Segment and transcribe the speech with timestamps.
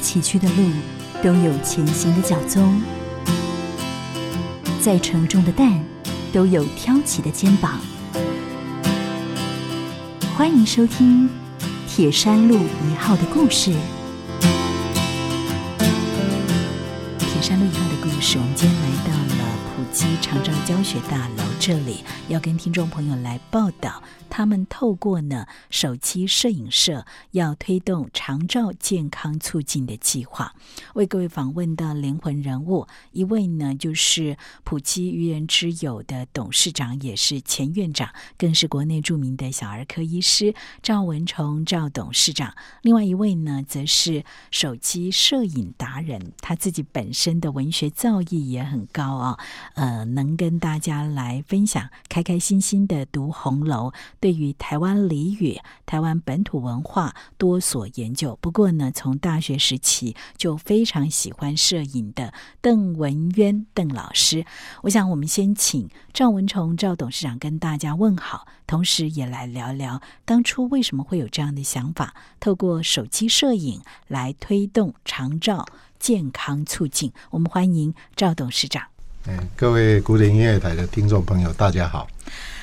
[0.00, 0.70] 崎岖的路
[1.22, 2.80] 都有前行的脚踪，
[4.80, 5.84] 再沉重的担
[6.32, 7.78] 都有挑起的肩膀。
[10.34, 11.28] 欢迎收听
[11.86, 13.72] 《铁山路一号》的故事。
[17.18, 19.44] 铁山路一号的故事，我们今天来到了
[19.76, 24.02] 普基长照教学大楼这里，要跟听众朋友来报道。
[24.32, 30.54] 他们透过呢手机摄影社要推动长照健康促进的计划，
[30.94, 38.08] 为各位访问的灵魂人物，一位呢就是普基愚人之友的董事长，也是前院长，
[38.38, 42.54] 更是国内著名的小儿科医师赵文崇赵董事长。
[42.82, 49.38] 另外一位呢，则是手机摄影达人，他自己本身的文学造诣也很高啊，
[49.74, 53.92] 呃，能跟大家来分享，开开心心的读红楼。
[54.20, 58.38] 对于台湾俚语、台湾本土文化多所研究。
[58.40, 64.46] 不过呢，从大学时期就非常喜欢摄影的邓文渊邓老师。
[64.82, 75.66] 我想，我们先请赵文崇赵董事长跟大家问好，同时也来聊聊当初为什么会有这样的想法，透过手机摄影来推动长照
[75.98, 77.12] 健康促进。
[77.30, 78.89] 我们欢迎赵董事长。
[79.26, 82.08] 嗯，各位古典音乐台的听众朋友，大家好。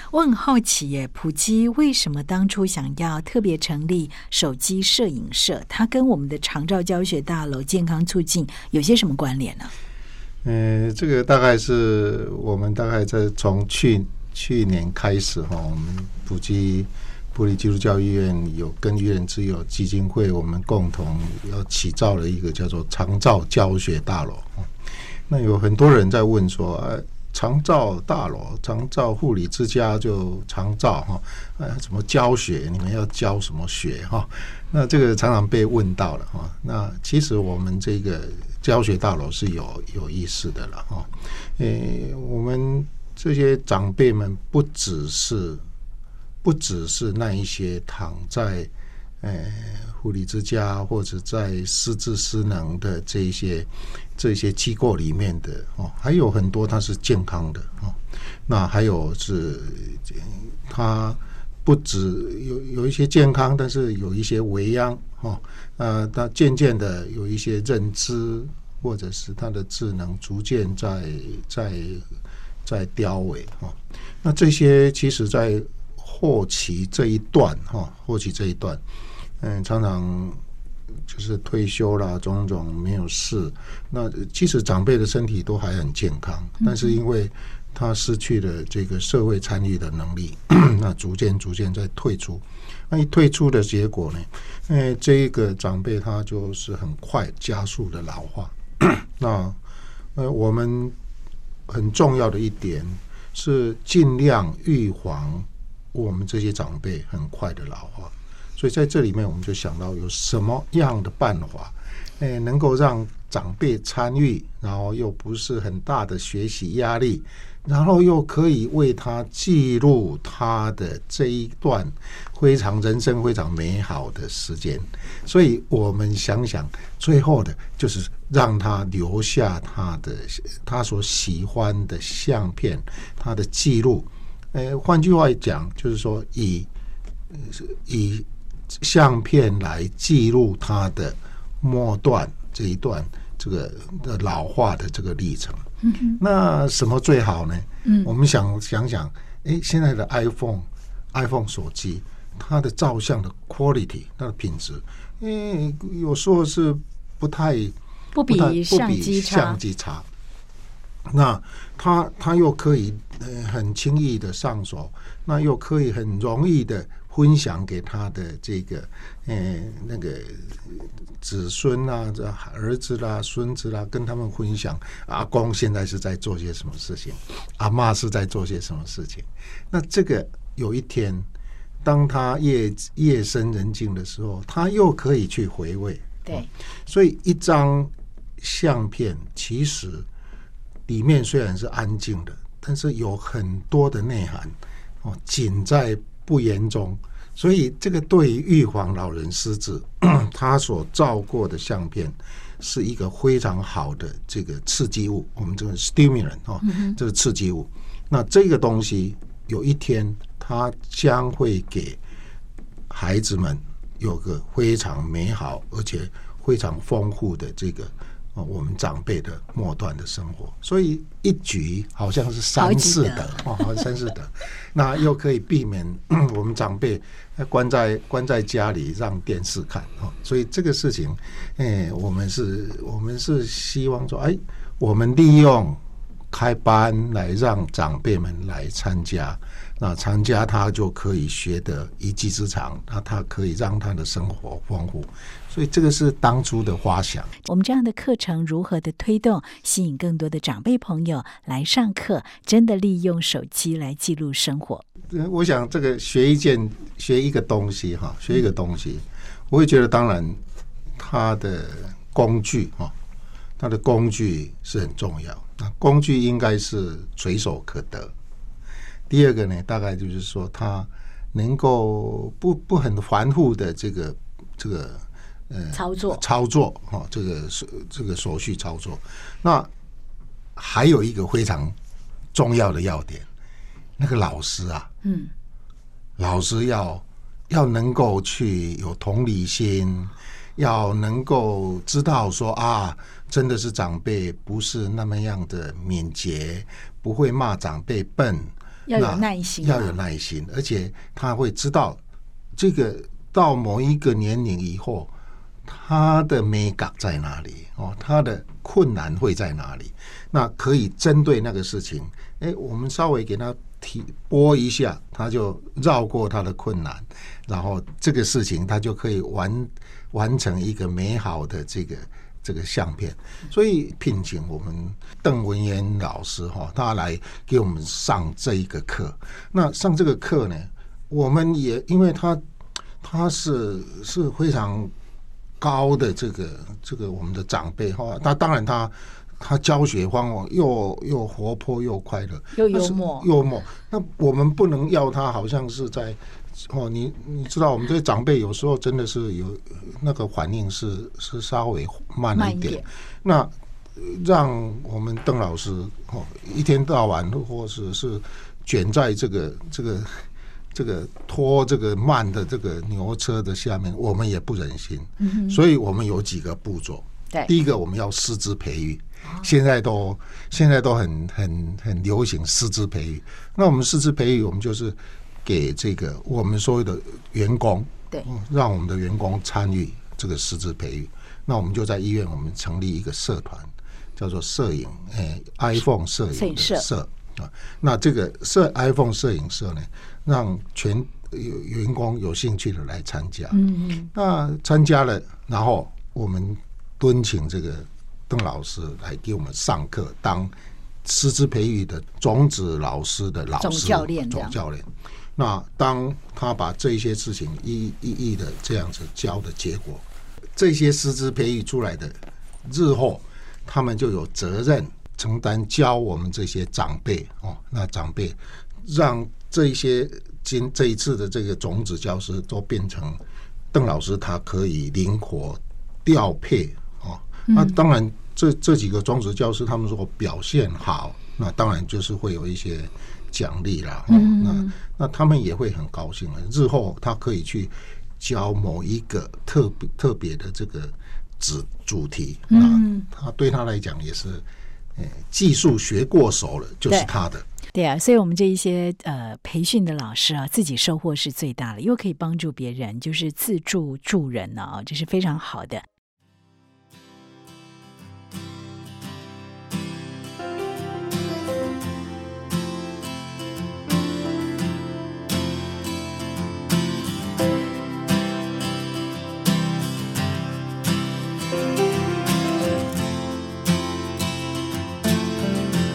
[0.09, 5.61] 我很好奇耶，普基为什么当初想要特别成立手机摄影社？
[5.69, 9.65] 它跟我们的长照教学大楼健康促进有些什么关联呢？
[10.45, 16.83] 嗯，这个大概是我们大概在从去去年开始哈，我们普基
[17.33, 21.19] 普利基督教医院有跟医院之友基金会，我们共同
[21.51, 24.33] 要起造了一个叫做长照教学大楼。
[25.27, 27.01] 那有很多人在问说，哎。
[27.33, 31.21] 长照大楼、长照护理之家就长照哈，
[31.59, 32.67] 哎，怎么教学？
[32.71, 34.27] 你们要教什么学哈？
[34.71, 36.49] 那这个常常被问到了哈。
[36.63, 38.27] 那其实我们这个
[38.59, 41.05] 教学大楼是有有意思的了哈。
[41.59, 42.83] 诶，我们
[43.15, 45.55] 这些长辈们不只是
[46.41, 48.67] 不只是那一些躺在。
[49.21, 49.33] 呃，
[49.99, 53.65] 护理之家或者在失智失能的这一些
[54.17, 57.93] 这些机构里面的哦，还有很多它是健康的哦。
[58.45, 59.61] 那还有是
[60.69, 61.15] 它
[61.63, 61.99] 不止
[62.47, 65.39] 有有一些健康，但是有一些为殃哦。
[65.77, 68.43] 呃，它渐渐的有一些认知，
[68.81, 71.03] 或者是它的智能逐渐在
[71.47, 71.73] 在
[72.65, 73.71] 在凋萎哈。
[74.23, 75.61] 那这些其实，在
[75.95, 78.79] 后期这一段哈，后期这一段。
[79.41, 80.33] 嗯，常常
[81.07, 83.51] 就是退休啦，种种没有事。
[83.89, 87.27] 那即使长辈的身体都还很健康，但是因为
[87.73, 90.37] 他失去了这个社会参与的能力，
[90.79, 92.39] 那逐渐逐渐在退出。
[92.89, 94.19] 那一退出的结果呢？
[94.67, 98.49] 哎，这一个长辈他就是很快加速的老化。
[99.19, 99.53] 那
[100.15, 100.91] 呃，我们
[101.67, 102.85] 很重要的一点
[103.33, 105.43] 是尽量预防
[105.91, 108.11] 我们这些长辈很快的老化。
[108.57, 111.71] 所以在这里面，我们就想到有什么样的办法，
[112.21, 117.21] 诶，能够让长辈参与，然后又不是很大的学习压力，
[117.65, 121.87] 然后又可以为他记录他的这一段
[122.39, 124.79] 非常人生非常美好的时间。
[125.23, 126.67] 所以我们想想，
[126.97, 130.15] 最后的就是让他留下他的
[130.65, 132.81] 他所喜欢的相片，
[133.15, 134.03] 他的记录。
[134.53, 136.65] 诶，换句话讲，就是说以
[137.85, 138.25] 以。
[138.81, 141.13] 相片来记录它的
[141.61, 143.03] 末段这一段
[143.37, 143.71] 这个
[144.03, 145.53] 的老化的这个历程。
[146.19, 147.55] 那什么最好呢？
[147.83, 149.09] 嗯，我们想想想，
[149.45, 152.01] 哎，现在的 iPhone，iPhone 手机，
[152.39, 154.73] 它的照相的 quality，它的品质，
[155.21, 156.75] 嗯，有时候是
[157.19, 157.55] 不太
[158.11, 159.35] 不比相机差。
[159.37, 160.03] 相机差。
[161.13, 161.41] 那
[161.77, 162.93] 它它又可以
[163.49, 164.91] 很轻易的上手，
[165.23, 166.85] 那又可以很容易的。
[167.17, 168.87] 分享给他的这个，
[169.25, 169.55] 呃，
[169.87, 170.19] 那个
[171.19, 172.23] 子孙啊，这
[172.53, 177.11] 儿子啦、孙子啦，跟他们分享阿公现在是在做些什么事情，
[177.57, 179.23] 阿妈是在做些什么事情。
[179.71, 180.23] 那这个
[180.53, 181.11] 有一天，
[181.83, 185.99] 当他夜夜深人静的时候，他又可以去回味。
[186.23, 186.47] 对，
[186.85, 187.89] 所以一张
[188.43, 189.91] 相片其实
[190.85, 194.47] 里面虽然是安静的，但是有很多的内涵
[195.01, 195.97] 哦，仅在。
[196.27, 196.97] 不严重，
[197.33, 199.81] 所以这个对于预防老人失智，
[200.33, 202.11] 他所照过的相片
[202.59, 205.25] 是一个非常好的这个刺激物。
[205.35, 206.59] 我们这个 stimulant 哦，
[206.97, 207.65] 这个刺激物。
[208.09, 209.15] 那这个东西
[209.47, 211.97] 有一天，它将会给
[212.89, 213.57] 孩子们
[213.99, 216.09] 有个非常美好而且
[216.45, 217.89] 非常丰富的这个
[218.37, 224.21] 呃我们长辈的末端的生活，所以一举好像是三四等哦，三四德，
[224.73, 225.83] 那又可以避免
[226.35, 227.01] 我们长辈
[227.49, 231.09] 关在关在家里让电视看哦，所以这个事情，
[231.57, 234.37] 哎，我们是我们是希望说，哎，
[234.77, 235.75] 我们利用
[236.29, 239.37] 开班来让长辈们来参加。
[239.79, 245.05] 那参加他就可以学得一技之长，那他可以让他的生活丰富，
[245.57, 247.27] 所以这个是当初的花想。
[247.47, 252.23] 我们这样的课程如何的推动，吸引更多的长辈朋友来上课？
[252.45, 254.79] 真的利用手机来记录生活？
[255.31, 256.69] 我想这个学一件
[256.99, 258.99] 学一个东西哈，学一个东西，
[259.49, 260.23] 我会觉得当然
[260.95, 261.65] 它的
[262.13, 262.93] 工具哈，
[263.57, 265.43] 它的工具是很重要。
[265.57, 268.07] 那工具应该是随手可得。
[269.09, 270.85] 第二个呢，大概就是说，它
[271.31, 274.15] 能够不不很繁复的这个
[274.55, 274.99] 这个
[275.49, 278.97] 呃操作操作哈，这个手这个手续操作。
[279.41, 279.67] 那
[280.55, 281.71] 还有一个非常
[282.33, 283.21] 重要的要点，
[283.95, 285.27] 那个老师啊，嗯，
[286.17, 287.03] 老师要
[287.49, 290.07] 要能够去有同理心，
[290.55, 292.97] 要能够知道说啊，
[293.29, 296.65] 真的是长辈不是那么样的敏捷，
[297.01, 298.37] 不会骂长辈笨。
[298.87, 301.97] 要有耐心，要有耐心，而且他会知道
[302.55, 302.97] 这个
[303.33, 305.09] 到某一个年龄以后，
[305.67, 309.91] 他的美感在哪里哦，他的困难会在哪里？
[310.31, 312.01] 那可以针对那个事情，
[312.39, 316.95] 哎，我们稍微给他提拨一下，他就绕过他的困难，
[317.45, 319.67] 然后这个事情他就可以完
[320.11, 321.95] 完成一个美好的这个。
[322.43, 323.13] 这个相片，
[323.51, 324.73] 所以聘请我们
[325.21, 329.13] 邓文渊老师哈，他来给我们上这一个课。
[329.51, 330.55] 那上这个课呢，
[331.09, 332.39] 我们也因为他
[333.03, 334.89] 他是是非常
[335.59, 336.49] 高的这个
[336.81, 338.89] 这个我们的长辈哈，那当然他
[339.39, 346.15] 他教学方法又又活泼又快乐又幽默幽默，那我们不能要他好像是在。
[346.69, 349.45] 哦，你你知道，我们这些长辈有时候真的是有
[350.01, 352.83] 那个反应是是稍微慢了一点。
[353.21, 353.47] 那
[354.25, 355.69] 让我们邓老师
[356.11, 356.25] 哦，
[356.55, 358.19] 一天到晚或者是
[358.65, 360.01] 卷在这个这个
[360.77, 364.99] 这个拖这个慢的这个牛车的下面，我们也不忍心。
[365.17, 367.03] 嗯所以我们有几个步骤。
[367.31, 369.01] 对，第一个我们要师资培育，
[369.41, 370.15] 现在都
[370.51, 373.23] 现在都很很很流行师资培育。
[373.55, 374.93] 那我们师资培育，我们就是。
[375.47, 376.99] 给这个我们所有的
[377.31, 378.21] 员工，对，
[378.51, 381.09] 让我们的员工参与这个师资培育。
[381.45, 383.57] 那我们就在医院，我们成立一个社团，
[384.13, 387.07] 叫做摄影，哎，iPhone 摄影社
[387.37, 387.49] 啊。
[387.79, 389.81] 那这个摄 iPhone 摄影社呢，
[390.27, 390.95] 让全
[391.31, 393.47] 有员工有兴趣的来参加。
[393.53, 394.09] 嗯嗯。
[394.13, 396.55] 那参加了，然后我们
[396.99, 397.73] 敦请这个
[398.27, 400.47] 邓老师来给我们上课，当
[401.05, 404.83] 师资培育的种子老师的老师总教练，总教练。
[405.33, 409.99] 那当他把这些事情一一一的这样子教的结果，
[410.55, 412.11] 这些师资培育出来的，
[412.71, 413.21] 日后
[413.65, 414.85] 他们就有责任
[415.15, 417.55] 承担教我们这些长辈哦。
[417.69, 418.33] 那长辈
[418.87, 420.09] 让这一些
[420.43, 423.13] 今这一次的这个种子教师都变成
[423.71, 425.59] 邓老师，他可以灵活
[426.03, 427.19] 调配哦。
[427.45, 432.87] 那当然，这这几个种子教师他们如果表现好，那当然就是会有一些。
[433.29, 436.41] 奖励啦，那那他们也会很高兴了。
[436.49, 437.69] 日后他可以去
[438.17, 440.89] 教某一个特别特别的这个
[441.37, 442.81] 主主题，啊，
[443.11, 444.41] 他对他来讲也是，
[444.95, 447.45] 呃，技术学过手了，就是他的。
[447.77, 455.83] 对啊，所以我们这一些呃培训的老师啊，自己收获是最大的，又可以帮助别人，就是自助助人呢啊，这是非常好的。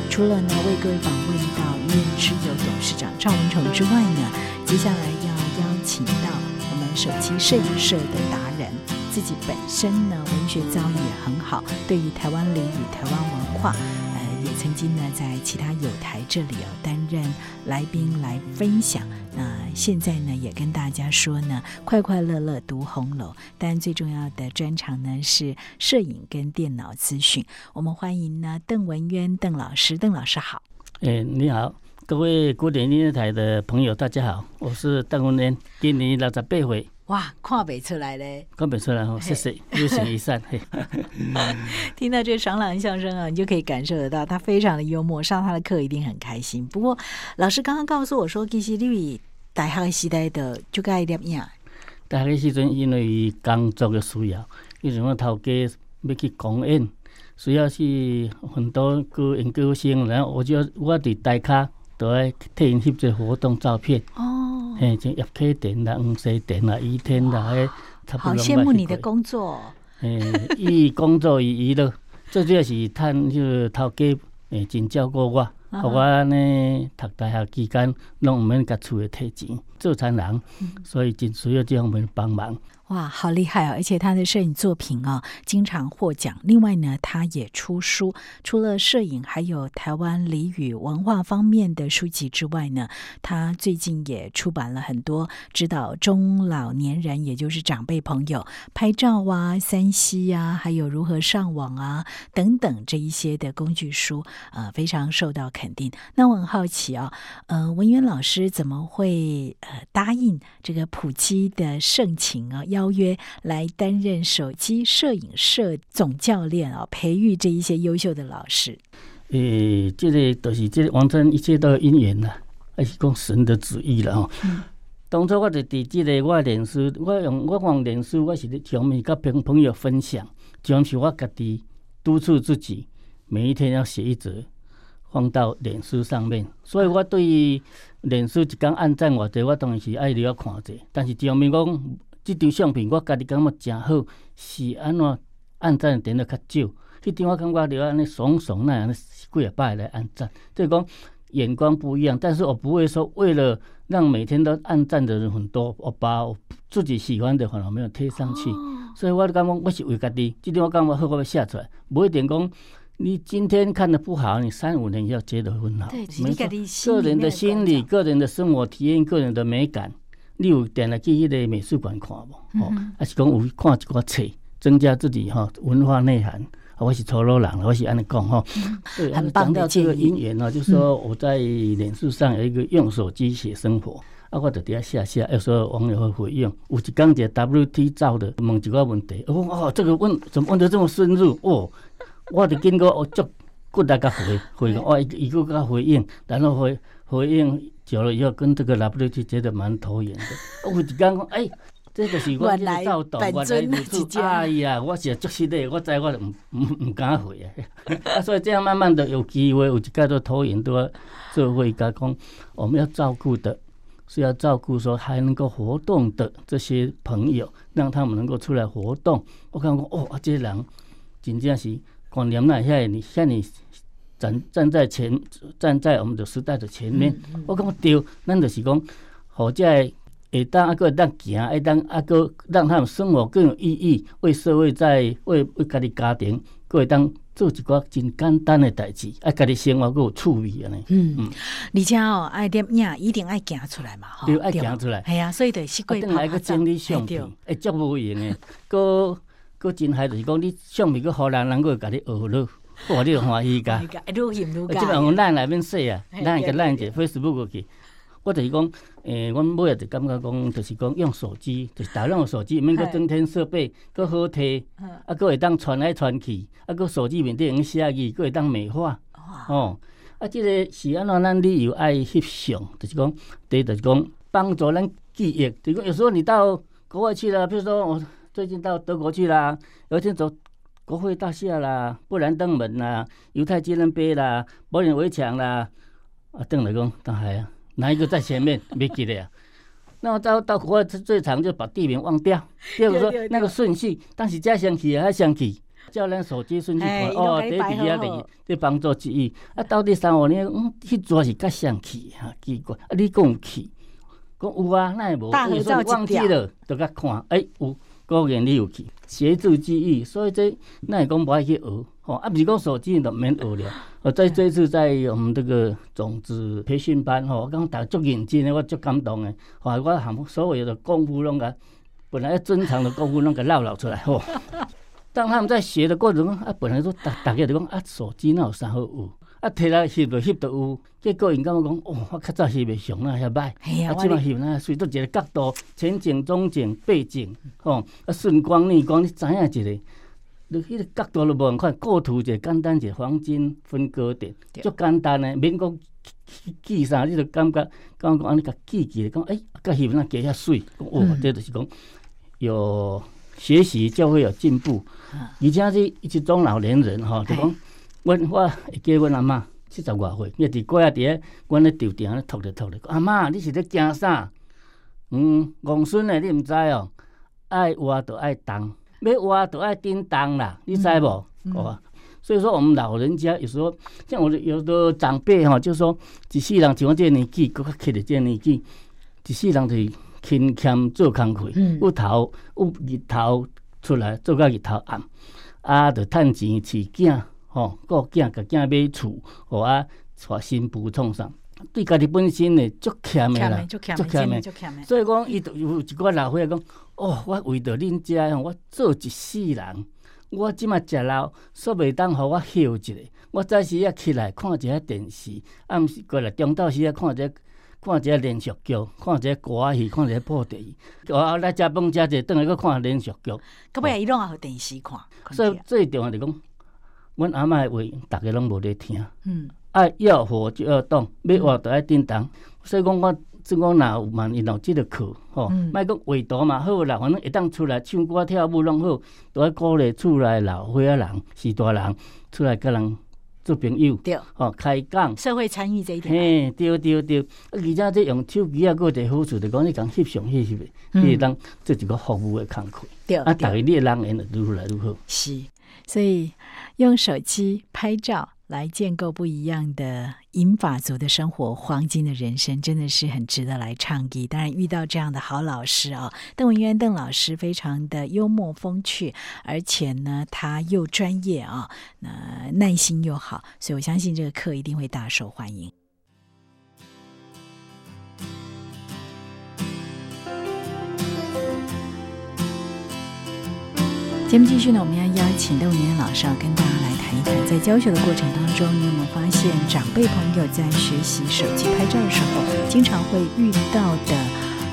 [0.09, 1.22] 除了呢为各位访
[1.93, 4.33] 问到医院持有董事长赵文崇之外呢，
[4.67, 5.27] 接下来要
[5.61, 6.13] 邀请到
[6.71, 8.73] 我们手机摄影社的达人，
[9.11, 13.75] 自己本身呢文学造诣也很好，对于台湾俚语、台湾文化。
[14.15, 17.23] 呃也曾经呢，在其他友台这里哦担任
[17.67, 19.07] 来宾来分享。
[19.37, 23.35] 那现在呢，也跟大家说呢，快快乐乐读红楼。
[23.57, 27.45] 但最重要的专长呢，是摄影跟电脑资讯。
[27.73, 29.97] 我们欢迎呢，邓文渊邓老师。
[29.97, 30.61] 邓老师好。
[31.05, 31.75] 哎，你好，
[32.07, 36.89] 各位古典音乐台的朋友，大家好，我是邓文莲，今年六十八岁。
[37.07, 40.41] 哇，看不出来嘞，看不出来哦，谢谢，有形一善。
[41.97, 46.65] 听到这爽朗笑声啊，你就可以感受得到他非常的幽默，上他的课一定很开心。
[46.69, 46.97] 不过
[47.35, 49.21] 老师刚刚告诉我说，其实你
[49.53, 51.45] 大学时代的就该点样。
[52.07, 54.49] 大学时阵因为工作的需要，
[54.83, 55.51] 因为我头家
[56.03, 56.89] 要去公演，
[57.43, 61.69] 需要是很多个研究生，然后我就我伫台卡
[61.99, 64.01] 都爱替因翕做活动照片。
[64.15, 67.69] 哦，嘿，像叶启田啦、黄西田啦、伊天啦，迄
[68.07, 68.31] 差不多。
[68.31, 69.61] 好羡慕你的工作。
[70.03, 70.21] 诶，
[70.57, 71.93] 伊工作伊娱乐，
[72.31, 74.17] 最主要是趁就头家
[74.51, 80.41] 诶真照顾我，互我安尼读大学期间，拢毋免甲厝诶摕钱，做餐人，
[80.85, 82.57] 所以真需要这方面帮忙。
[82.93, 83.71] 哇，好厉害啊！
[83.71, 86.39] 而且他的摄影作品啊，经常获奖。
[86.43, 88.13] 另外呢，他也出书，
[88.45, 92.89] 除了摄影，还有台湾俚语文化方面的书籍之外呢，
[93.23, 105.91] 他最近也出版了很多指导中老年人，也就是长辈朋友拍照啊、三 C 啊，还有如何上网啊等等这一些的工具书，呃，非常受到肯定。
[106.17, 107.11] 那我很好奇啊，
[107.47, 112.63] 呃，文渊老师怎么会呃答应这个普基的盛情啊？
[112.67, 118.77] 要邀约来担任手机摄影社总教练啊，培育这一些优秀的老师。
[119.31, 122.43] 诶，这个都是这完全一切都有因缘啦，
[122.77, 124.31] 还是讲神的旨意了哦。
[125.09, 130.27] 当初我就伫这个我脸书，我用我用脸书，我是咧上面甲朋朋友分享，
[130.63, 131.63] 就是我家己
[132.03, 132.89] 督促自己，
[133.27, 134.43] 每一天要写一则
[135.11, 136.45] 放到脸书上面。
[136.65, 137.63] 所以我对于
[138.03, 140.75] 脸书一讲按赞偌济，我当然是爱了看者。
[140.91, 141.83] 但是上面讲。
[142.25, 145.19] 即张相片我家己感觉诚好，是安怎
[145.59, 146.71] 按赞点的较少？
[147.03, 150.87] 迄张我感觉着安尼爽爽那样，几啊摆来按赞，即讲
[151.33, 152.17] 眼光不一样。
[152.21, 156.37] 但是我不会说为了让每天都按赞的人很多，我把我
[156.71, 158.51] 自己喜欢的反而没有贴上去。
[158.95, 161.69] 所以我感觉我是为家己，即张我感觉好，我要写出来。
[161.93, 162.51] 不一定讲
[162.99, 165.91] 你今天看的不好，你三五年要觉得很好。
[165.91, 169.93] 对，个人的心理、个人的生活体验、个人的美感。
[170.43, 172.61] 你有定来去迄个美术馆看无？
[172.61, 174.25] 哦，还是讲有看一寡册，
[174.61, 176.45] 增加自己哈文化内涵。
[176.79, 178.43] 我是粗鲁人，我是安尼讲哈。
[178.97, 191.39] 对，很棒的这个姻缘呢，就说我在脸书上有一个用手机写生活，啊，我就底下写写，有时候网友会回应，有一讲个 W T 照的问一个问题，哦哦，这个问怎么问得这么深入？
[191.43, 191.71] 哦，
[192.33, 193.25] 我就经过我足
[193.71, 197.72] 骨力甲回回哦，一一个个回应，然后回回应。
[197.85, 200.25] 久了以后，跟这个 W T 觉得蛮投缘的。
[200.73, 201.51] 我就讲讲，哎，
[201.93, 204.21] 这个是我来照动，我来付出。
[204.21, 207.51] 哎呀，我是足实的，我知我唔唔唔敢回啊。
[208.15, 210.89] 啊，所以这样慢慢的有机会，有一介多投缘都
[211.35, 212.17] 做会加讲，
[212.55, 213.59] 我们要照顾的，
[214.07, 219.25] 是要照顾说还能够活动的这些朋友，让他们能够出来活动。
[219.51, 220.65] 我讲讲，哦，这些人
[221.21, 223.45] 真正是观念那遐你像你。
[224.23, 225.21] 站站在前，
[225.59, 227.13] 站在我们的时代的前面。
[227.45, 228.81] 我感觉对，咱就是讲，
[229.31, 229.65] 或者
[230.31, 240.85] 会当阿个当行，会当阿个让他们生活更有意义，为社会在为为家己家庭，各会当做一寡真简单的代志，爱家己生活够有趣味安尼。
[240.89, 241.31] 嗯嗯，
[241.75, 245.03] 而且哦，爱点影一定爱行出来嘛，对，爱行出来。
[245.05, 248.37] 系啊，所以得习惯拍个整理相片，会足无用的。
[248.69, 249.19] 个
[249.59, 252.47] 个真害就是讲，你相片个好人能够家己学了。
[252.89, 253.87] 我你欢喜噶，即
[254.87, 257.65] 个我咱内面说啊，咱个咱个 Facebook 去，
[258.25, 258.73] 我就是讲，
[259.05, 264.65] 诶，阮每日就感觉讲，就是讲用手机，就是大量手机，免个增添设备，个好摕，
[265.07, 268.99] 啊，个会当传来传去，啊，个手机面顶用写字，个会当美化，
[269.49, 269.79] 哦，
[270.19, 273.15] 啊，即个是安怎咱旅游爱翕相，就是讲，
[273.49, 278.03] 第一就是讲帮助咱记忆，就讲有时候你到国外去了，比如说我
[278.35, 279.57] 最近到德国去啦，
[279.89, 280.29] 有一天走。
[280.93, 285.67] 国会大厦啦，布兰登门啦，犹太纪念碑啦，柏林围墙啦，
[286.33, 288.61] 啊，邓来讲，当海啊，哪一个在前面？
[288.77, 289.27] 没记得啊。
[290.01, 292.47] 那到到国外最长就把地名忘掉。
[292.77, 299.35] 第二个说那个顺序，当时加上去还想起，叫咱手机顺序看哦，第第二第这帮助记忆。
[299.55, 302.77] 啊，到第三五年，嗯，去做是较想去哈，奇怪。
[302.77, 303.71] 啊，你讲去，
[304.39, 307.75] 讲有啊，那也无，有时候忘记了，就甲看，哎，有。
[308.13, 313.73] 个人你有去协助记忆，所以这那也讲不爱去学，吼啊，不是讲手机都免学了。
[314.03, 321.55] 我 在这次在我们这个种子培训班，吼，我讲大足认真诶，我足感动诶，吼，我含所有的功夫拢个，
[322.11, 324.21] 本来要珍藏的功夫拢个唠唠出来，吼。
[325.15, 329.11] 当他们在学的过程中，啊，本来说大大家就讲啊，手机那有啥好学？
[329.43, 333.49] 啊，摕来翕就翕着有，结果因感觉讲，哦，我较早翕袂上啊，遐歹，
[333.89, 339.83] 啊，即摆翕那随到一个角度，前景、中景、背景，吼，啊，顺光、逆光，你知影一个？
[340.47, 344.33] 你迄个角度都无人看，构图者简单者，黄金分割点，
[344.63, 345.77] 足简单诶，免讲
[346.63, 347.69] 记啥，你就感觉，
[347.99, 351.67] 感觉讲安尼甲记记咧，讲诶，甲翕那加遐水，哦，这就是讲
[352.39, 353.03] 有
[353.37, 354.85] 学习就会有进步，
[355.41, 357.53] 而且是一种老年人吼，就讲。
[358.03, 362.81] 阮我会记阮阿嬷七十外岁，伊伫过啊伫咧，阮咧吊顶咧托咧托咧。
[362.89, 364.31] 阿嬷，你是咧惊啥？
[365.11, 366.91] 嗯，戆孙诶，你毋知哦。
[367.49, 371.27] 爱活着爱动，要活着爱叮当啦，你知无？
[371.55, 371.79] 哦，
[372.23, 373.75] 所以说我们老人家有时候，
[374.09, 375.97] 像我的有的长辈吼，就说
[376.33, 378.63] 一世人像我这年纪，搁较克的这年纪，
[379.27, 379.93] 一世人就是
[380.23, 383.47] 勤俭做工课，有头有日头
[383.83, 385.03] 出来做到日头暗，
[385.61, 387.23] 啊，着趁钱饲囝。
[387.53, 391.31] 吼，个囝甲囝买厝，互啊，娶新妇创啥？
[391.73, 394.41] 对家己本身诶足欠诶啦，足欠诶，
[394.85, 396.65] 所以讲伊就有一寡老岁仔讲，
[396.97, 399.87] 哦，我为着恁遮，我做一世人，
[400.31, 402.95] 我即马食老，煞袂当互我休一下。
[403.31, 407.31] 我早时啊起来看一下电视，暗时过来中昼时啊看一下
[407.81, 410.75] 看一下连续剧，看一下歌戏，看一下破电影。
[411.09, 413.31] 我来食饭食者，等来搁看连续剧。
[413.73, 414.99] 到尾伊拢也互电视看。
[415.31, 416.41] 所以最重要就讲。
[417.15, 419.05] 阮阿嬷话，逐个拢无咧听。
[419.25, 422.29] 嗯，爱要活就要动，要活就爱叮当。
[422.65, 429.01] 所以讲，我即讲若有万一有即个课，吼，莫讲画图嘛好啦，反正会当出来唱歌跳舞拢好，
[429.33, 431.97] 都爱鼓励厝内老岁仔人、是大人
[432.31, 432.97] 出来甲人
[433.45, 433.95] 做朋友。
[433.97, 435.17] 对，吼，开讲。
[435.17, 436.15] 社会参与这一点。
[436.15, 437.21] 嘿，对对对。
[437.21, 440.67] 啊，而且这用手机啊，个一个好处，就讲你讲翕相翕翕的，
[441.01, 442.87] 你当做一个服务的工课。
[443.07, 443.17] 对。
[443.17, 444.97] 啊，逐个你人缘就愈来愈好。
[445.07, 445.39] 是。
[445.85, 446.31] 所以，
[446.77, 454.27] 用手机拍照来建构不一样的银法族的生活，黄金的人生，真的是很值得来倡议。
[454.27, 459.15] 当然，遇到这样的好老师啊，邓文渊邓老师非常的幽默风趣，
[459.45, 465.82] 而且呢，他又专业啊，那耐心又好，所以我相信这个课一定会大受欢迎。
[474.33, 484.17] 节目继续呢，我们要邀请邓文渊老师跟大家来谈一谈，在教学的过程当中，你有没有发现长辈朋友在学习手机拍照的时候，经常会遇到的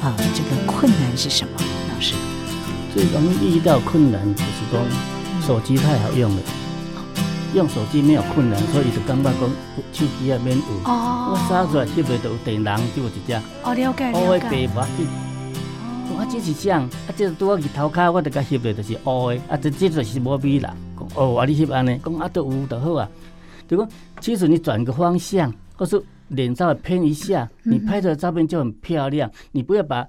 [0.02, 1.60] 呃这个困难是什么？
[1.94, 2.16] 老师，
[2.94, 4.80] 最容易遇到困难就是说
[5.46, 6.42] 手机太好用了，
[7.54, 9.42] 用手机没有困难，所以就感觉讲
[9.92, 10.64] 手机也免有。
[10.86, 13.34] 哦，我扫出来翕的都有电人，就一只。
[13.64, 14.20] 哦，了解了解。
[14.26, 15.29] 我
[16.26, 20.76] 只是想，啊，这拄我日头卡，我得甲翕的，就是乌的，啊，这这就是无美啦。
[20.98, 23.10] 讲哦，啊，你翕安尼，讲啊，都有就好啊。
[23.68, 29.30] 就讲，其实你转个方向，或是脸稍微偏一下，你拍的照片就很漂亮。
[29.52, 30.08] 你不要把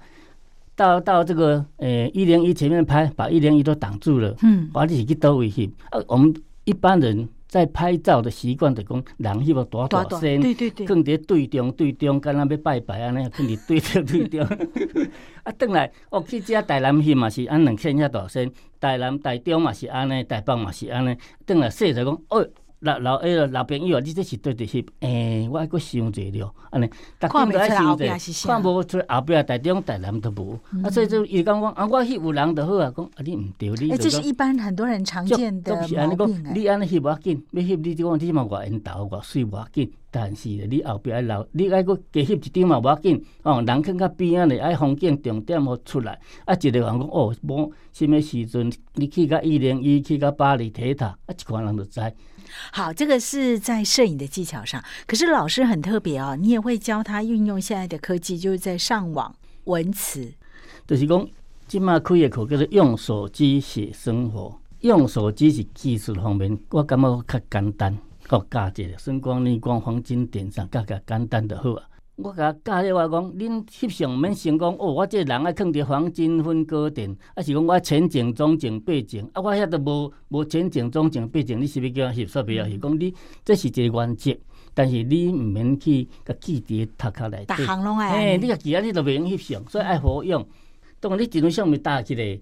[0.75, 4.35] 到到这个呃一零一前面拍，把一零一都挡住了。
[4.41, 5.69] 嗯，把你是去倒位翕。
[5.89, 6.33] 啊，我们
[6.65, 7.27] 一般人。
[7.51, 10.41] 在拍照的习惯就讲，人迄个大大声，
[10.87, 14.39] 放伫对中对中，敢若要拜拜安尼，放伫对中对中。
[15.43, 21.13] 啊，转来哦，去遮台南翕嘛是安两千遐大声，台南台中嘛是安尼，台北嘛是安尼。
[21.45, 22.47] 转来说着讲，哦。
[22.81, 26.89] 老老迄个老朋友啊，你这是对对翕，诶，我还阁想者了，安尼，
[27.19, 33.91] 看不出来后边看无出后壁台中台南都无，啊，所以就伊讲讲啊，我翕有人就好啊，讲啊，你毋对，你。
[33.91, 52.01] 诶，这是一般很多人常见的毛病你安尼翕无要紧，要翕你就讲你嘛偌缘投偌水无要紧，但是你后壁爱留，你爱阁加翕一张嘛无要紧，哦，人更较边仔咧，爱风景重点好出来，啊，一个人讲哦，无什物时阵你去到一零一，去到巴黎铁塔，啊，一群人就知。
[52.71, 54.83] 好，这个是在摄影的技巧上。
[55.07, 59.33] 可是老师很特别哦，你也会教他运用现在的科技，就是在上网
[59.65, 60.31] 文词。
[60.87, 61.27] 就是讲，
[61.67, 64.59] 今麦开的课叫做用手机写生活。
[64.81, 67.95] 用手机是技术方面，我感觉较简单，
[68.27, 71.83] 较价值，声光、逆光、黄金点上，较较简单就好啊。
[72.23, 74.93] 我甲教你话讲，恁翕相免成功哦。
[74.93, 82.79] 我这人爱放伫黄金分割点，啊是讲我前景、中景、背景，啊我遐都无无前景、中景、背景，你是要叫我翕煞不要翕？
[82.79, 84.37] 讲你这是一个原则，
[84.73, 87.55] 但是你毋免去甲记伫头壳内底。
[87.55, 88.11] 逐项拢爱。
[88.11, 90.47] 嘿，你甲记啊，你都袂用翕相，所以爱好用。
[90.99, 92.39] 当然你一张相咪搭起来。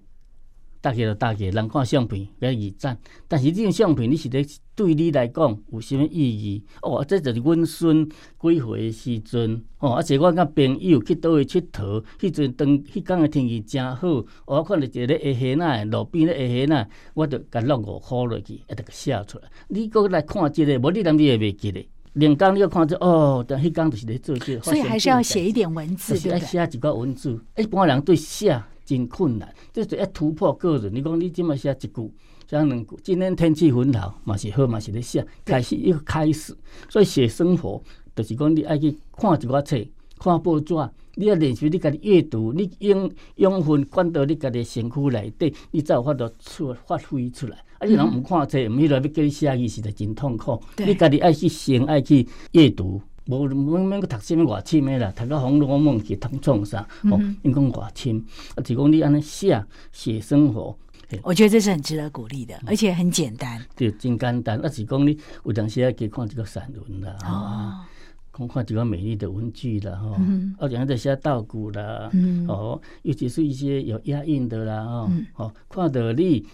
[0.80, 6.64] 大家就大家，人看相片比较易赞，但是这种相片你是咧对你来讲有啥物意义？
[6.82, 19.44] 哦，这就是阮孙几岁时阵，哦，而且我甲朋友去倒位佚佗，迄阵当迄天的天气真好，我看到一个下下那路边咧下下那，我就甲落五箍落去，一直写出来。
[19.68, 21.86] 你搁来看即个，无你当你会袂记咧。
[22.14, 26.40] 两工你要看这哦，但迄工就是咧做这，所以还是要写一点文字，对不对？
[26.40, 28.60] 写一个文字，一般人对写
[28.90, 30.92] 真困难，就是要突破个人。
[30.92, 32.12] 你讲你即么写一句，
[32.48, 32.98] 写两句？
[33.04, 36.56] 今天天气很好，嘛是好，嘛是咧写，开始又开始。
[36.88, 37.80] 所以写生活，
[38.16, 39.76] 就是讲你爱去看一寡册，
[40.18, 40.74] 看报纸。
[41.14, 47.56] 你要练习你家己阅读，你养养分灌到你家己身躯内底，你才有法度出发挥出来。
[47.78, 50.60] 啊，你人毋看册，毋迄落要叫你写字，实在真痛苦。
[50.78, 56.86] 你家己爱去想爱去阅读，无免免去读什物外深诶啦，读到《红楼梦》是读创啥？
[57.10, 60.76] 哦，因讲外深，啊，是讲你安尼写写生活。
[61.22, 63.60] 我觉得这是很值得鼓励的，而且很简单。
[63.76, 64.58] 对，真简单。
[64.60, 67.16] 啊，是讲你有当时啊去看一个散文啦。
[67.24, 67.86] 哦。
[68.32, 70.16] 看看一个美丽的文具啦，哈，
[70.56, 72.08] 而且还在写稻谷啦，
[72.46, 76.46] 哦，尤其是一些有押韵的啦，哦，哦，看到你，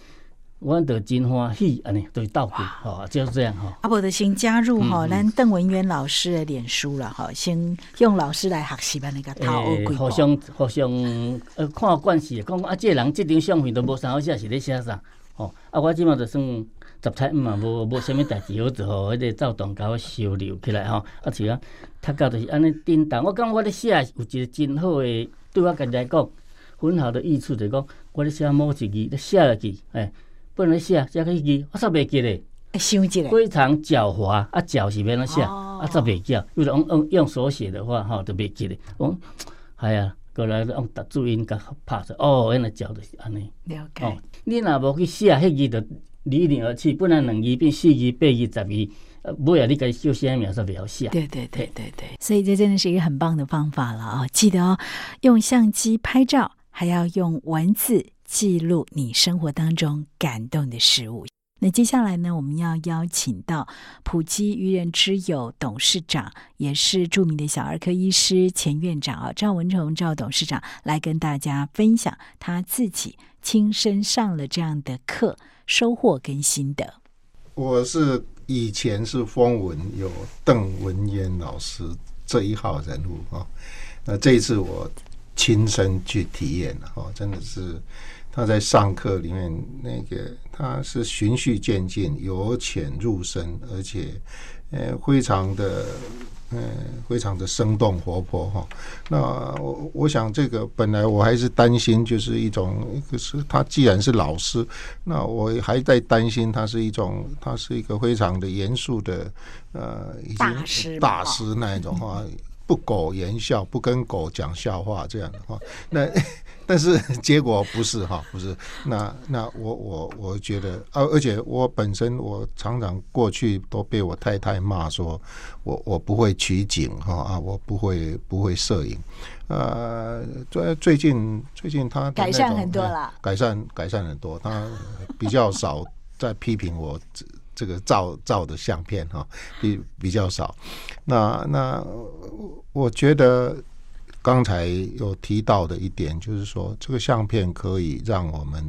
[0.59, 3.67] 我著真欢喜，安尼对稻谷，哦，就是这样吼。
[3.81, 9.95] 啊，无著先加入吼，咱邓文渊老师的脸书了吼，先用老师来学习安尼个陶欧贵。
[9.95, 10.91] 互相互相
[11.55, 14.99] 呃看关系，讲啊，这人即张相片都无啥好写，是咧写啥？
[15.35, 16.65] 吼，啊，我即马就算。
[16.99, 21.57] 十七嘛，无无啥物代志好做吼，迄个躁动甲我收留起来吼，啊是啊，
[22.01, 23.23] 读到就是安尼叮当。
[23.23, 26.27] 我感觉我咧写有一个真好诶，对我家己来讲，
[26.75, 30.11] 很好的益处就是讲，我咧写某一字，咧写落去，哎，
[30.57, 32.41] 本来写写起字，我煞袂记咧，
[32.73, 38.77] 想一个非常狡猾，啊狡是免怎写，啊煞袂记，有用用用手写的话吼，就袂记咧。
[38.97, 39.15] 我，
[39.75, 43.49] 哎呀，过来用打注音甲拍出，哦，原来教就是安尼。
[43.65, 44.05] 了解。
[44.05, 45.87] 哦，你若无去写迄字，就。
[46.23, 48.91] 离你而去，不然两字变四字、八字、十字，
[49.21, 51.07] 呃，不要你该修写描述描写。
[51.07, 54.27] 对对对对对，所以这真的是一个很棒的方法了啊！
[54.33, 54.77] 记得哦，
[55.21, 61.25] 用相机拍照，还要用文字记录你生活当中感动的事物。
[61.59, 63.67] 那接下来呢，我们要邀请到
[64.03, 75.35] 普基愚人之友董事长，也是著名的小儿科医师、前院长啊赵文崇赵董事长来跟大家分享他自己亲身上了这样的课。
[75.69, 77.01] 收获跟心得。
[77.53, 80.09] 我是以前是风文有
[80.45, 81.83] 邓文渊老师
[82.25, 83.45] 这一号人物啊，
[84.05, 84.89] 那这一次我
[85.35, 87.81] 亲身去体验了，真的是
[88.37, 94.09] 他在上课里面那个他是循序渐进，由浅入深，而且
[94.69, 95.83] 呃非常的。
[96.49, 96.61] 嗯，
[97.09, 98.65] 非常的生动活泼哈。
[99.09, 99.17] 那
[99.61, 104.65] 我我想，这个本来我还是担心，就是一种，可是他既然是老师，
[105.03, 109.29] 那我还在担心他是一种，他是一个非常的严肃的，
[109.73, 112.23] 呃，大师大师那一种哈，
[112.65, 116.09] 不苟言笑，不跟狗讲笑话这样的话，那。
[116.67, 118.55] 但是结果不是哈， 不是。
[118.85, 125.19] 那那我我我觉得，而而且我本身我常常过去都被我太太骂说，
[125.63, 128.97] 我我不会取景哈啊，我不会不会摄影，
[129.47, 134.67] 呃，最最近最近他改善很多了，改善改善很多，他
[135.17, 135.85] 比较少
[136.19, 137.25] 在批评我这
[137.55, 139.25] 这个照照的相片哈，
[139.61, 140.53] 比比较少，
[141.05, 141.81] 那那
[142.73, 143.55] 我觉得。
[144.27, 144.65] 刚才
[144.99, 148.61] 有提到的一点，就是说这个相片可以让我们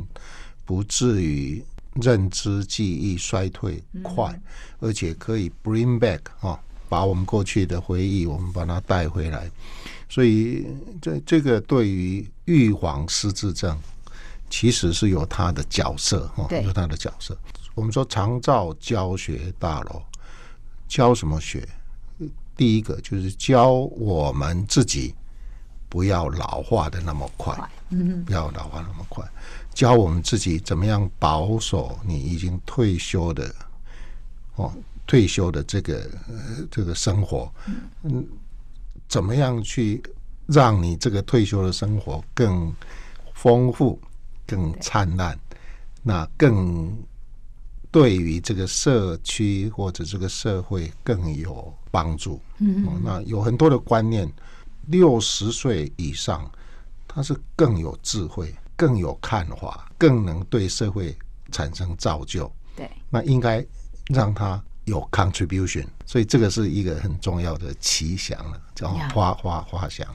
[0.64, 1.60] 不至于
[1.94, 4.40] 认知记忆衰退快，
[4.78, 9.50] 而且可以 bring back 哈，把我们过去的回忆，我们把它带回来。
[10.08, 10.64] 所以
[11.02, 13.76] 这这个对于预防失智症，
[14.48, 17.36] 其实是有它的角色哈，有它的角色。
[17.74, 20.00] 我们说长照教学大楼
[20.86, 21.68] 教什么学？
[22.56, 25.12] 第一个就是教我们自己。
[25.88, 27.56] 不要老化的那么快，
[27.88, 29.24] 嗯，不要老化那么快，
[29.72, 33.54] 教我们自己怎么样保守你已经退休的
[34.56, 34.70] 哦，
[35.06, 35.98] 退休的这个
[36.28, 37.50] 呃这个生活，
[38.02, 38.26] 嗯，
[39.08, 40.02] 怎么样去
[40.46, 42.70] 让你这个退休的生活更
[43.32, 43.98] 丰富、
[44.46, 45.38] 更灿烂，
[46.02, 46.94] 那更
[47.90, 52.38] 对于这个社区或者这个社会更有帮助。
[52.58, 54.30] 嗯，那有很多的观念。
[54.88, 56.50] 六十岁以上，
[57.06, 61.16] 他是更有智慧、更有看法、更能对社会
[61.50, 62.50] 产生造就。
[62.76, 63.64] 对，那应该
[64.06, 70.06] 让他有 contribution，所以这个是一个很重要的奇想了，叫花花花想。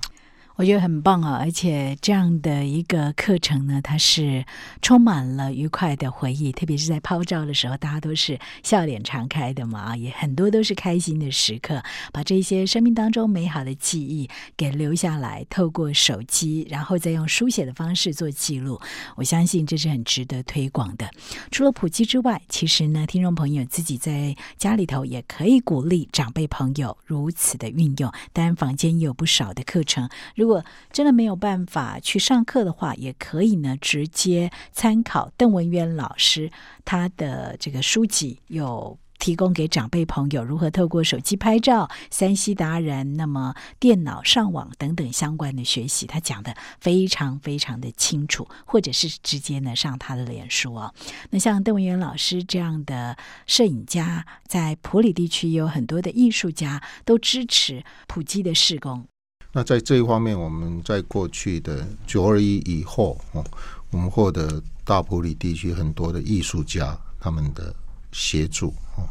[0.55, 1.39] 我觉得很棒啊！
[1.41, 4.45] 而且这样的一个课程呢，它是
[4.83, 18.79] 充满了愉快的回忆，特别是在抛照的时候，大家都是笑脸常开的嘛啊，也很多都是开心的时刻，把这些生命当中美好的记忆给留下来，透过手机，然后再用书写的方式做记录。
[19.15, 21.09] 我相信这是很值得推广的。
[21.49, 28.13] 除了普及之外，其实呢，听众朋友自己在家里头也可以鼓励长辈朋友如此的运用。
[28.31, 30.07] 当然，房间也有不少的课程。
[30.43, 36.51] 如果真的没有办法去上课的话，也可以呢，直接参考邓文渊老师
[36.83, 50.93] 他的这个书籍，有提供给长辈朋友如何透过手机拍照、三 C 达人、那么电脑上网等等相关的学习，他讲的非常非常的清楚，或者是直接呢上他的脸书哦。
[51.29, 53.15] 那像邓文渊老师这样的
[53.47, 59.07] 摄影家，在普里地区有很多的艺术家都支持普基的施工。
[59.55, 63.45] 那在这一方面，我们在过去的九二一以后，哦，
[63.91, 67.71] 我们获得大埔里地区很多的艺术家他们的
[68.11, 69.05] 协助，哦，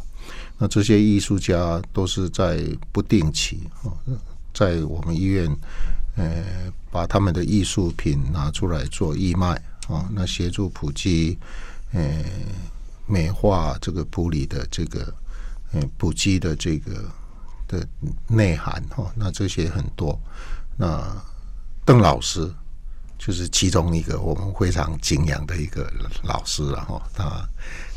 [0.58, 3.96] 那这些艺术家都是在不定期，哦，
[4.52, 5.48] 在我们医院，
[6.16, 6.44] 呃，
[6.90, 9.54] 把他们的艺术品拿出来做义卖，
[9.86, 11.38] 哦，那协助普及，
[11.92, 12.24] 呃，
[13.06, 15.14] 美化这个普里的这个，
[15.70, 17.08] 呃，普及的这个。
[17.72, 17.88] 的
[18.28, 20.18] 内涵哈，那这些很多。
[20.76, 21.02] 那
[21.84, 22.52] 邓老师
[23.18, 25.90] 就是其中一个我们非常敬仰的一个
[26.22, 27.02] 老师了哈。
[27.14, 27.24] 他，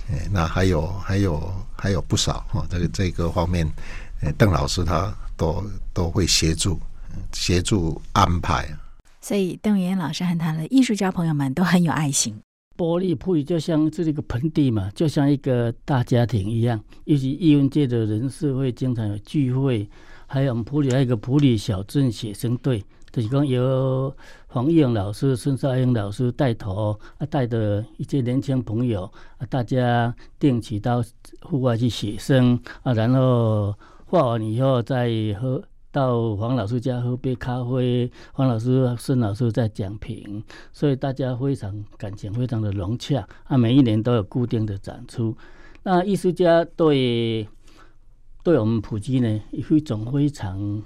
[0.10, 2.66] 哎，那还有还有还有不少哈。
[2.70, 3.70] 这个这个方面，
[4.38, 6.80] 邓老师他都都会协助
[7.34, 8.68] 协助安排。
[9.20, 12.40] 所以邓元老师和他的艺术家朋友们都很有爱心。
[12.78, 16.80] 玻璃铺就像这是一个盆地嘛，就像一个大家庭一样。
[17.06, 19.90] 尤其艺文界的人士会经常有聚会，
[20.28, 24.14] 还有我们普里还有一个普里小镇写生队，就是讲由
[24.48, 29.04] 黄义勇老师、孙少英老师带头啊，带着一些年轻朋友
[29.38, 31.04] 啊，大家定期到
[31.42, 33.74] 户外去写生啊，然后
[34.06, 35.10] 画完以后再
[35.40, 35.64] 喝。
[35.96, 43.26] 到黄老师家喝杯咖啡，黄老师、孙老师在讲评，所以大家非常感情非常的融洽。
[43.46, 45.34] 啊，每一年都有固定的展出。
[45.84, 47.48] 那艺术家对
[48.44, 50.84] 对我们普及呢，有一种非常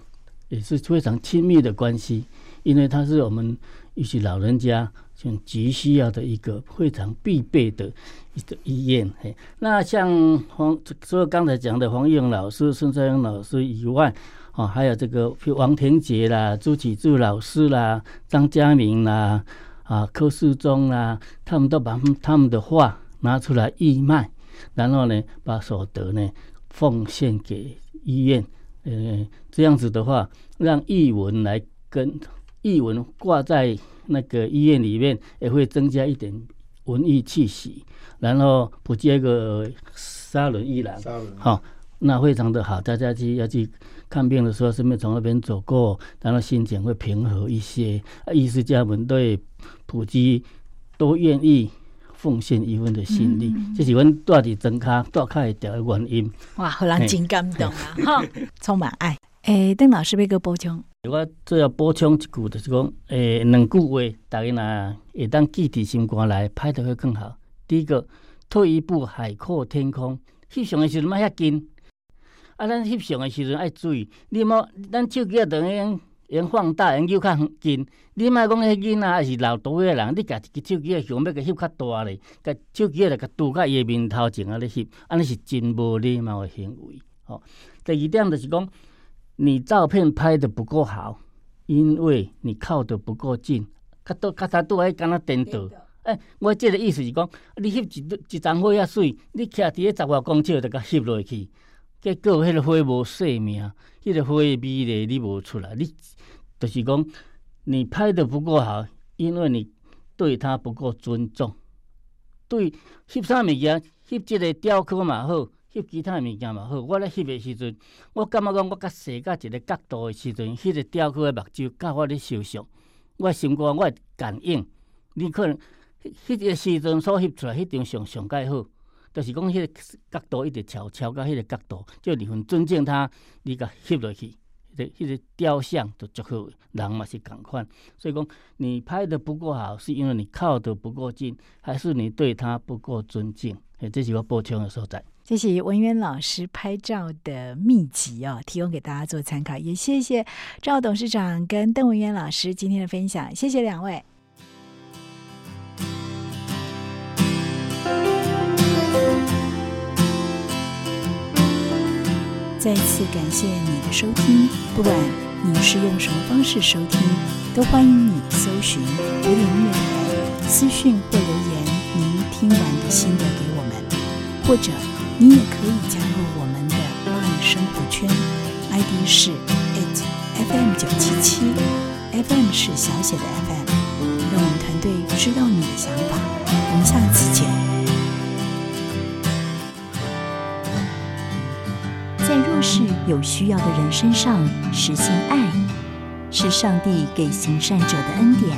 [0.49, 2.25] 也是非常亲密的关系，
[2.61, 3.57] 因为他是我们
[3.95, 7.91] 一些老人家像急需要的一个非常必备的
[8.35, 9.11] 一个医院。
[9.19, 14.13] 嘿，那像黄，除了刚才讲的黄义勇老师、孙少英老师以外，
[14.53, 19.43] 哦，还有这个王庭杰啦、朱启柱老师啦、张嘉明啦、
[19.83, 24.29] 啊柯世忠啦，他们都把他们的画拿出来义卖，
[24.75, 26.29] 然后呢，把所得呢
[26.69, 28.45] 奉献给医院。
[28.83, 32.19] 呃，这样子的话，让译文来跟
[32.61, 36.33] 译文挂在那个医院里面，也会增加一点
[36.85, 37.85] 文艺气息。
[38.19, 40.99] 然后补接一个沙轮一栏，
[41.37, 41.63] 好，
[41.99, 43.69] 那非常的好，大家去要去。
[44.09, 48.01] 看病的时候，顺便从那边走过，然后心情会平和一些。
[48.25, 49.39] 啊，医师家们对
[49.85, 50.43] 普及
[50.97, 51.69] 都愿意
[52.13, 56.31] 奉献一份的心力，这是阮大伫增卡大开掉的原因。
[56.55, 57.95] 哇，好让真感动啊！
[58.03, 58.25] 哈，
[58.59, 59.15] 充满爱。
[59.43, 67.37] 诶，邓老师要个补充，我最要补充一句，就是讲，诶，两句话，大家若会当记伫心肝来，拍得会更好。
[67.67, 68.05] 第一个，
[68.49, 70.19] 退一步海阔天空，
[70.51, 71.67] 翕相的时阵莫遐紧。
[72.59, 77.87] 啊，咱翕相的时阵爱注意，你莫咱手机啊，等于用放大，用又较近。
[78.15, 87.01] 你莫讲迄囡仔还是老多诶人，你家己手机啊相要甲翕较大咧，甲手机啊甲拄甲伊诶面头前啊咧翕，安尼是真无礼貌诶行为。
[87.23, 87.41] 吼，
[87.85, 88.67] 第二点就是讲，
[89.37, 91.17] 你照片拍的不够好，
[91.65, 93.65] 因为你靠得不够近，
[94.03, 95.69] 较多较早拄爱敢若颠倒。
[96.03, 101.49] 诶，我即个意思是讲，你翕一一张花遐水，你徛伫咧十外公尺就甲翕落去。
[102.01, 105.93] 结果，迄个花无生命，迄个花美丽你无出来，你
[106.57, 107.05] 就是讲
[107.65, 108.85] 你拍的不够好，
[109.17, 109.69] 因为你
[110.15, 111.53] 对他不够尊重。
[112.47, 112.73] 对
[113.07, 115.33] 翕啥物件，翕即个雕刻嘛好，
[115.73, 116.81] 翕其他物件嘛好。
[116.81, 117.77] 我咧翕的时阵，
[118.13, 122.65] 我感觉讲我甲踅到一个角度的时阵，迄个雕刻的目睭甲我咧相像，
[123.17, 124.65] 我心肝我会感应。
[125.15, 125.57] 你可能
[126.25, 128.65] 迄个时阵所翕出来，迄张相上介好。
[129.13, 129.67] 就是讲，迄个
[130.11, 133.09] 角度一直调调到迄个角度，就你很尊敬他，
[133.43, 134.35] 你甲翕落去，
[134.75, 137.67] 迄个迄个雕像就足好，人嘛是共款。
[137.97, 143.57] 所以讲，你拍的不够好，是因为你靠得不够近，还是你对他不够尊敬？
[143.93, 145.01] 这是我补充的所在。
[145.23, 149.57] 这是文渊老师拍照的秘籍哦，提供给大家做参考。
[149.57, 150.25] 也谢谢
[150.61, 154.03] 赵董事长跟邓文渊老师今天的分享，谢谢两位。
[162.59, 164.93] 再次感谢你的收听，不管
[165.43, 166.99] 你是用什么方式收听，
[167.55, 168.81] 都欢迎你搜寻
[169.21, 169.79] 古典音乐台
[170.45, 173.71] 私讯或留言您听完的心得给我们，
[174.45, 174.73] 或者
[175.17, 176.75] 你也可以加入我们的
[177.07, 178.09] LINE 生活圈
[178.71, 180.03] ，ID 是 it
[180.35, 181.41] FM 九七七
[182.11, 183.71] ，FM 是小写的 FM，
[184.33, 186.99] 让我们团队知道你的想法，我们下
[193.09, 194.37] 有需要的人身上
[194.71, 195.51] 实现爱，
[196.29, 198.55] 是上帝给行善者的恩典。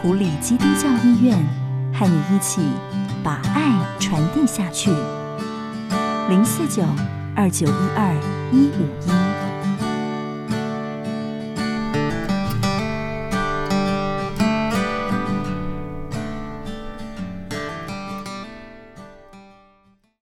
[0.00, 1.38] 普里基督教医院
[1.94, 2.60] 和你一起
[3.24, 4.90] 把爱传递下去。
[6.28, 6.82] 零四九
[7.34, 8.14] 二九一二
[8.52, 9.27] 一五一。